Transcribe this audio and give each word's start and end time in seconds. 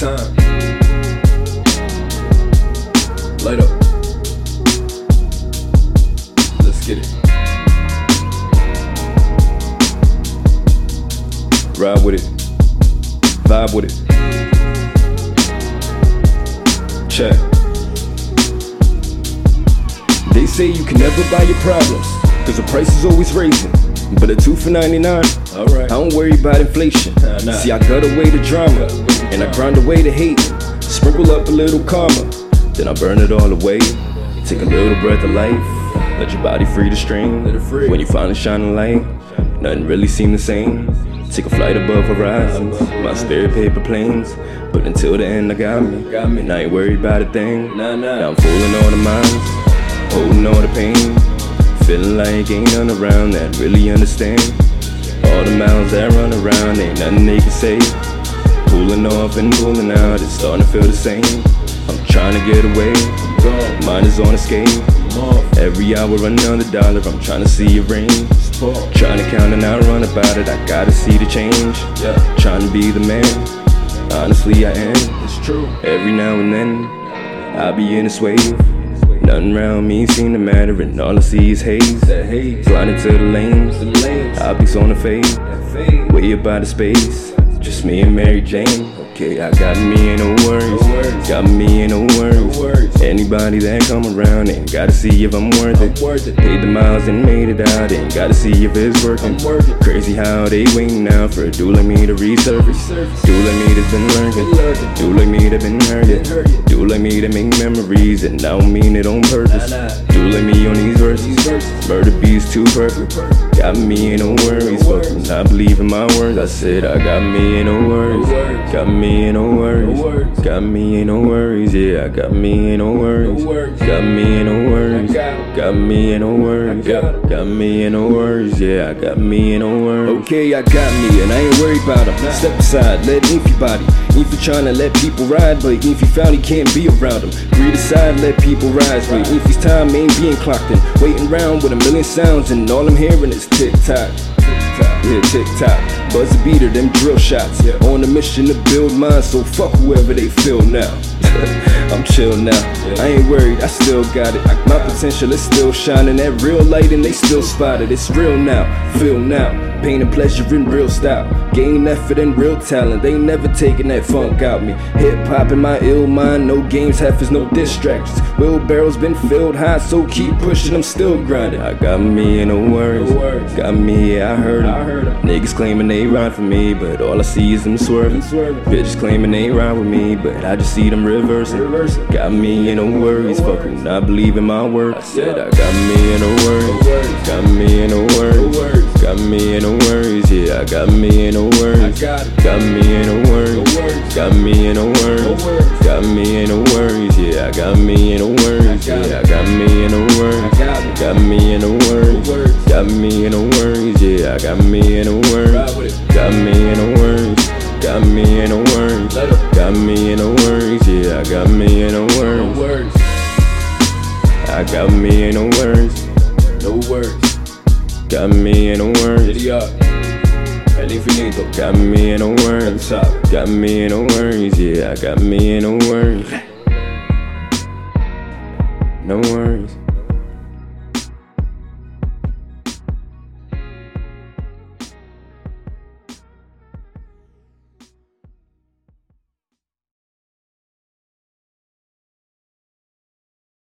time. 0.00 0.34
Light 3.44 3.60
up. 3.60 3.68
Let's 6.64 6.86
get 6.86 6.96
it. 6.96 7.06
Ride 11.78 12.02
with 12.02 12.14
it. 12.14 12.22
Vibe 13.44 13.74
with 13.74 13.84
it. 13.84 13.92
Check. 17.10 17.36
They 20.32 20.46
say 20.46 20.64
you 20.64 20.84
can 20.86 20.98
never 20.98 21.22
buy 21.30 21.42
your 21.42 21.58
problems, 21.58 22.06
cause 22.46 22.56
the 22.56 22.62
price 22.70 22.88
is 22.96 23.04
always 23.04 23.34
raising. 23.34 23.70
But 24.18 24.30
a 24.30 24.36
two 24.36 24.56
for 24.56 24.70
99, 24.70 25.24
Alright. 25.54 25.84
I 25.84 25.88
don't 25.88 26.14
worry 26.14 26.32
about 26.32 26.58
inflation. 26.58 27.14
Nah, 27.16 27.38
nah. 27.40 27.52
See, 27.52 27.70
I 27.70 27.78
got 27.80 28.02
away 28.02 28.30
the 28.30 28.42
drama, 28.42 28.78
Got 28.78 28.92
away 28.92 29.04
the 29.04 29.19
and 29.32 29.42
I 29.42 29.52
grind 29.52 29.78
away 29.78 30.02
the 30.02 30.10
hate. 30.10 30.40
Sprinkle 30.82 31.30
up 31.30 31.48
a 31.48 31.50
little 31.50 31.82
karma, 31.84 32.24
then 32.74 32.88
I 32.88 32.92
burn 32.94 33.18
it 33.18 33.32
all 33.32 33.52
away. 33.52 33.78
Take 34.44 34.62
a 34.62 34.64
little 34.64 35.00
breath 35.00 35.22
of 35.22 35.30
life, 35.30 35.64
let 36.18 36.32
your 36.32 36.42
body 36.42 36.64
free 36.64 36.88
the 36.90 36.96
strain. 36.96 37.44
Let 37.44 37.54
it 37.54 37.60
free. 37.60 37.88
When 37.88 38.00
you 38.00 38.06
finally 38.06 38.34
shine 38.34 38.60
a 38.60 38.72
light, 38.72 39.02
nothing 39.62 39.86
really 39.86 40.08
seem 40.08 40.32
the 40.32 40.38
same. 40.38 40.86
Take 41.30 41.46
a 41.46 41.50
flight 41.50 41.76
above 41.76 42.04
horizons, 42.06 42.80
my 42.80 43.14
spirit 43.14 43.54
paper 43.54 43.80
planes. 43.80 44.34
But 44.72 44.86
until 44.86 45.16
the 45.16 45.24
end, 45.24 45.50
I 45.52 45.54
got 45.54 45.82
me. 45.82 46.10
Got 46.10 46.30
me. 46.30 46.42
And 46.42 46.52
I 46.52 46.62
ain't 46.62 46.72
worried 46.72 46.98
about 46.98 47.22
a 47.22 47.32
thing. 47.32 47.76
Now 47.76 47.92
I'm 47.92 48.36
fooling 48.36 48.74
all 48.74 48.90
the 48.90 48.96
minds, 48.96 50.12
holding 50.12 50.46
all 50.46 50.60
the 50.60 50.68
pain. 50.74 51.16
Feeling 51.86 52.16
like 52.16 52.50
ain't 52.50 52.72
none 52.72 52.90
around 52.90 53.30
that 53.32 53.56
really 53.58 53.90
understand. 53.90 54.40
All 55.24 55.44
the 55.44 55.56
mouths 55.56 55.92
that 55.92 56.12
run 56.12 56.32
around, 56.34 56.78
ain't 56.78 56.98
nothing 56.98 57.26
they 57.26 57.38
can 57.38 57.50
say. 57.50 57.78
Pulling 58.70 59.06
off 59.06 59.36
and 59.36 59.52
pulling 59.54 59.90
out, 59.90 60.20
it's 60.20 60.32
starting 60.32 60.64
to 60.64 60.72
feel 60.72 60.82
the 60.82 60.92
same. 60.92 61.24
I'm 61.88 62.06
trying 62.06 62.34
to 62.38 62.42
get 62.46 62.64
away, 62.64 62.92
mine 63.84 64.04
is 64.06 64.18
on 64.20 64.34
escape. 64.34 64.68
Every 65.58 65.96
hour 65.96 66.14
another 66.24 66.64
dollar, 66.70 67.00
I'm 67.00 67.20
trying 67.20 67.42
to 67.42 67.48
see 67.48 67.78
it 67.78 67.88
rain. 67.90 68.08
Trying 68.94 69.18
to 69.18 69.26
count 69.30 69.52
and 69.52 69.62
not 69.62 69.82
run 69.82 70.04
about 70.04 70.36
it, 70.36 70.48
I 70.48 70.64
gotta 70.66 70.92
see 70.92 71.18
the 71.18 71.26
change. 71.26 71.76
Trying 72.40 72.62
to 72.62 72.70
be 72.72 72.90
the 72.90 73.00
man, 73.00 73.24
honestly 74.12 74.64
I 74.64 74.70
am. 74.72 75.24
It's 75.24 75.38
true. 75.44 75.66
Every 75.82 76.12
now 76.12 76.38
and 76.38 76.52
then, 76.52 76.84
I 77.58 77.72
be 77.72 77.98
in 77.98 78.04
this 78.04 78.20
wave. 78.20 78.58
Nothing 79.22 79.56
around 79.56 79.86
me 79.86 80.06
seem 80.06 80.32
to 80.32 80.38
matter, 80.38 80.80
and 80.80 81.00
all 81.00 81.16
I 81.16 81.20
see 81.20 81.50
is 81.50 81.60
haze. 81.60 82.00
Flying 82.04 82.88
into 82.88 83.12
the 83.12 83.18
lanes, 83.18 83.78
The 83.78 83.86
lanes. 83.86 84.76
on 84.76 84.88
the 84.88 84.94
fade. 84.94 86.12
Way 86.12 86.32
up 86.34 86.46
out 86.46 86.62
of 86.62 86.68
space, 86.68 87.32
just 87.60 87.84
me 87.84 88.00
and 88.00 88.14
Mary 88.16 88.40
Jane. 88.40 88.92
Okay, 89.12 89.40
I 89.40 89.50
got 89.50 89.76
me, 89.76 90.10
ain't 90.10 90.20
no 90.20 90.34
worries. 90.48 91.28
Got 91.28 91.44
me, 91.44 91.82
ain't 91.82 91.90
no 91.92 92.06
worries. 92.18 93.00
Anybody 93.02 93.58
that 93.60 93.82
come 93.82 94.04
around 94.18 94.48
ain't 94.48 94.72
gotta 94.72 94.92
see 94.92 95.24
if 95.24 95.34
I'm 95.34 95.50
worth 95.50 95.80
it. 95.80 95.96
Paid 96.36 96.62
the 96.62 96.66
miles 96.66 97.06
and 97.06 97.24
made 97.24 97.48
it 97.48 97.60
out, 97.60 97.92
ain't 97.92 98.14
gotta 98.14 98.34
see 98.34 98.64
if 98.64 98.76
it's 98.76 99.04
working. 99.04 99.38
Crazy 99.80 100.14
how 100.14 100.48
they 100.48 100.64
waiting 100.74 101.04
now 101.04 101.28
for 101.28 101.44
a 101.44 101.50
dude 101.50 101.76
like 101.76 101.86
me 101.86 102.06
to 102.06 102.14
resurface. 102.14 103.22
Dude 103.24 103.44
like 103.46 103.68
me 103.68 103.74
that's 103.74 103.92
been 103.92 104.08
lurking. 104.18 104.94
Dude 104.96 105.16
like 105.16 105.28
me 105.28 105.48
that. 105.48 105.60
Been 105.60 105.78
hurting. 105.78 106.64
Dude 106.64 106.90
like 106.90 107.02
me 107.02 107.20
that 107.20 107.34
make 107.34 107.50
memories 107.58 108.24
and 108.24 108.42
I 108.42 108.58
don't 108.58 108.72
mean 108.72 108.96
it 108.96 109.04
on 109.04 109.20
purpose. 109.22 110.09
Nah. 110.20 110.40
Me 110.40 110.66
on 110.66 110.74
these 110.74 110.98
verses. 110.98 111.88
Murder 111.88 112.10
beats 112.20 112.52
too 112.52 112.64
perfect. 112.64 113.16
Got 113.56 113.76
me 113.76 114.12
in 114.14 114.20
no 114.20 114.34
worries. 114.46 115.30
I 115.30 115.42
believe 115.42 115.80
in 115.80 115.86
my 115.86 116.06
words. 116.18 116.38
I 116.38 116.46
said 116.46 116.84
I 116.84 116.98
got 116.98 117.20
me 117.20 117.60
in 117.60 117.66
no 117.66 117.88
worries. 117.88 118.26
Got 118.72 118.88
me 118.88 119.28
in 119.28 119.34
no 119.34 119.50
worries. 119.54 120.38
Got 120.40 120.62
me 120.62 121.00
in 121.00 121.06
no 121.06 121.20
worries. 121.20 121.72
Yeah, 121.74 122.04
I 122.04 122.08
got 122.08 122.32
me 122.32 122.72
in. 122.72 122.78
No 122.78 122.92
worries. 122.92 123.44
Got 123.44 124.02
me 124.04 124.40
in 124.40 124.46
no 124.46 124.70
worries. 124.70 124.99
Got 125.60 125.74
me 125.74 126.14
in 126.14 126.22
a 126.22 126.34
worries. 126.34 126.88
I 126.88 127.12
got 127.28 127.44
me 127.44 127.84
in 127.84 127.94
a 127.94 128.08
worries. 128.08 128.58
Yeah, 128.58 128.88
I 128.88 128.94
got 128.94 129.18
me 129.18 129.52
in 129.52 129.60
a 129.60 129.68
worries. 129.68 130.22
Okay, 130.22 130.54
I 130.54 130.62
got 130.62 130.90
me 131.02 131.22
and 131.22 131.30
I 131.30 131.36
ain't 131.36 131.58
worried 131.58 131.82
about 131.82 132.08
him. 132.08 132.24
Nah. 132.24 132.32
Step 132.32 132.58
aside, 132.58 133.04
let 133.04 133.30
Infy 133.30 133.52
body. 133.60 133.84
If 133.84 134.16
Infy 134.16 134.36
tryna 134.38 134.74
let 134.74 134.94
people 134.94 135.26
ride, 135.26 135.60
but 135.60 135.74
if 135.74 135.84
Infy 135.84 136.06
found 136.06 136.34
he 136.34 136.40
can't 136.40 136.74
be 136.74 136.88
around 136.88 137.24
him. 137.24 137.50
Greed 137.50 137.74
aside, 137.74 138.18
let 138.20 138.40
people 138.40 138.70
rise. 138.70 139.06
But 139.06 139.28
Infy's 139.28 139.58
time 139.58 139.90
ain't 139.90 140.18
being 140.18 140.36
clocked 140.36 140.70
in. 140.70 140.80
Waiting 141.02 141.30
around 141.30 141.62
with 141.62 141.72
a 141.72 141.76
million 141.76 142.04
sounds 142.04 142.50
and 142.52 142.68
all 142.70 142.88
I'm 142.88 142.96
hearing 142.96 143.30
is 143.30 143.46
tick 143.46 143.74
tock. 143.84 144.10
Yeah, 145.04 145.20
tick 145.28 145.46
tock. 145.58 145.78
Buzz 146.10 146.34
a 146.34 146.42
beater, 146.42 146.70
them 146.70 146.88
drill 146.92 147.18
shots. 147.18 147.62
Yeah. 147.62 147.76
On 147.84 148.02
a 148.02 148.06
mission 148.06 148.46
to 148.46 148.54
build 148.72 148.94
mine, 148.94 149.22
so 149.22 149.44
fuck 149.44 149.72
whoever 149.72 150.14
they 150.14 150.30
feel 150.30 150.62
now. 150.62 150.88
I'm 151.92 152.04
chill 152.04 152.36
now. 152.36 152.56
I 153.02 153.08
ain't 153.08 153.28
worried, 153.28 153.60
I 153.60 153.66
still 153.66 154.04
got 154.14 154.34
it. 154.34 154.44
My 154.66 154.78
potential 154.78 155.32
is 155.32 155.42
still 155.42 155.72
shining. 155.72 156.16
That 156.16 156.40
real 156.42 156.62
light 156.62 156.92
and 156.92 157.04
they 157.04 157.12
still 157.12 157.42
spot 157.42 157.80
it. 157.80 157.90
It's 157.90 158.10
real 158.10 158.36
now, 158.36 158.64
feel 158.98 159.18
now. 159.18 159.68
Pain 159.82 160.02
and 160.02 160.12
pleasure 160.12 160.44
in 160.54 160.66
real 160.66 160.90
style. 160.90 161.26
Gain 161.54 161.88
effort 161.88 162.18
and 162.18 162.36
real 162.36 162.60
talent. 162.60 163.02
They 163.02 163.16
never 163.16 163.48
taking 163.48 163.88
that 163.88 164.04
funk 164.04 164.42
out 164.42 164.62
me. 164.62 164.74
Hip 165.00 165.26
hop 165.26 165.52
in 165.52 165.58
my 165.58 165.80
ill 165.80 166.06
mind. 166.06 166.46
No 166.46 166.62
games, 166.68 166.98
heifers, 166.98 167.30
no 167.30 167.48
distractions. 167.48 168.20
Wheelbarrows 168.38 168.98
been 168.98 169.14
filled 169.14 169.56
high, 169.56 169.78
so 169.78 170.06
keep 170.06 170.38
pushing. 170.38 170.74
I'm 170.74 170.82
still 170.82 171.16
grinding. 171.24 171.62
I 171.62 171.72
got 171.72 171.98
me 171.98 172.40
in 172.40 172.48
no 172.48 172.60
worries. 172.60 173.10
Got 173.54 173.74
me, 173.74 174.16
yeah, 174.16 174.32
I 174.32 174.36
heard 174.36 174.66
I 174.66 174.84
heard 174.84 175.08
'em. 175.08 175.22
Niggas 175.22 175.54
claiming 175.56 175.88
they 175.88 176.06
ride 176.06 176.34
for 176.34 176.42
me, 176.42 176.74
but 176.74 177.00
all 177.00 177.18
I 177.18 177.22
see 177.22 177.54
is 177.54 177.64
them. 177.64 177.70
Them 177.70 177.86
swerving. 177.86 178.20
Bitches 178.20 178.98
claiming 178.98 179.30
they 179.30 179.50
ride 179.50 179.72
with 179.72 179.86
me, 179.86 180.14
but 180.14 180.44
I 180.44 180.56
just 180.56 180.74
see 180.74 180.90
them 180.90 181.04
reversing. 181.06 181.58
Reversing. 181.80 182.06
Got 182.08 182.32
me 182.32 182.68
in 182.68 182.76
no 182.76 182.86
worries, 182.86 183.40
fucking 183.40 183.86
I 183.86 184.00
believe 184.00 184.36
in 184.36 184.44
my 184.44 184.66
work. 184.66 184.96
I 184.96 185.00
said 185.00 185.38
I 185.38 185.48
got 185.48 185.74
me 185.74 186.14
in 186.14 186.20
no 186.20 186.28
worries. 186.44 187.26
Got 187.26 187.44
me 187.44 187.82
in 187.82 187.90
no 187.90 188.04
worries. 188.18 189.00
Got 189.00 189.18
me 189.18 189.56
in 189.56 189.62
no 189.62 189.78
worries, 189.88 190.30
yeah, 190.30 190.60
I 190.60 190.64
got 190.66 190.88
me 190.90 191.28
in 191.28 191.34
no 191.34 191.48
worries. 191.58 191.98
Got 191.98 192.26
me 192.60 192.96
in 192.96 193.06
no 193.06 193.30
worries. 193.30 194.14
Got 194.14 194.34
me 194.34 194.66
in 194.66 194.74
no 194.74 194.86
worries. 194.92 195.42
Got 195.82 196.04
me 196.04 196.42
in 196.42 196.48
no 196.50 196.62
worries, 196.74 197.18
yeah, 197.18 197.46
I 197.46 197.50
got 197.50 197.78
me 197.78 198.12
in 198.12 198.18
no 198.18 198.28
worries. 198.28 198.86
Yeah, 198.86 199.20
I 199.20 199.22
got 199.22 199.48
me 199.48 199.84
in 199.84 199.90
no 199.90 200.06
worries. 200.18 201.00
Got 201.00 201.16
me 201.16 201.54
in 201.54 201.60
no 201.62 201.72
worries. 201.88 202.66
Got 202.68 202.86
me 202.86 203.24
in 203.24 203.32
no 203.32 203.42
worries, 203.58 204.02
yeah, 204.02 204.34
I 204.34 204.38
got 204.38 204.62
me 204.64 204.98
in 204.98 205.06
no 205.06 205.16
worries. 205.32 205.98
Got 206.08 206.34
me 206.34 206.52
in 206.52 206.76
no 206.76 207.00
worries. 207.00 207.59
Got 207.80 208.06
me 208.06 208.40
in. 208.40 208.50
Let 209.14 209.32
'em. 209.32 209.50
Got 209.52 209.72
me 209.74 210.12
in 210.12 210.18
no 210.18 210.34
worries, 210.44 210.86
yeah, 210.86 211.20
I 211.20 211.24
got 211.24 211.48
me 211.48 211.82
in 211.82 211.92
no 211.92 212.06
No 212.52 212.60
words. 212.60 212.94
I 214.48 214.64
got 214.64 214.92
me 214.92 215.28
in 215.28 215.34
no 215.34 215.48
worries. 215.58 216.06
No 216.62 216.78
words. 216.90 217.38
Got 218.08 218.30
me 218.30 218.70
in. 218.92 219.26
Giddy. 219.26 219.50
El 219.50 220.90
infinito. 220.90 221.42
Got 221.56 221.76
me 221.76 222.12
in 222.12 222.20
worries. 222.36 222.88
Top. 222.88 223.06
Got 223.30 223.48
me 223.48 223.84
in 223.84 223.90
no 223.90 224.02
worries, 224.02 224.58
yeah, 224.58 224.92
I 224.92 224.96
got 224.96 225.20
me 225.20 225.56
in 225.56 225.62
no 225.68 225.78
worries. 225.88 226.30
No 229.04 229.18
worries. 229.32 229.89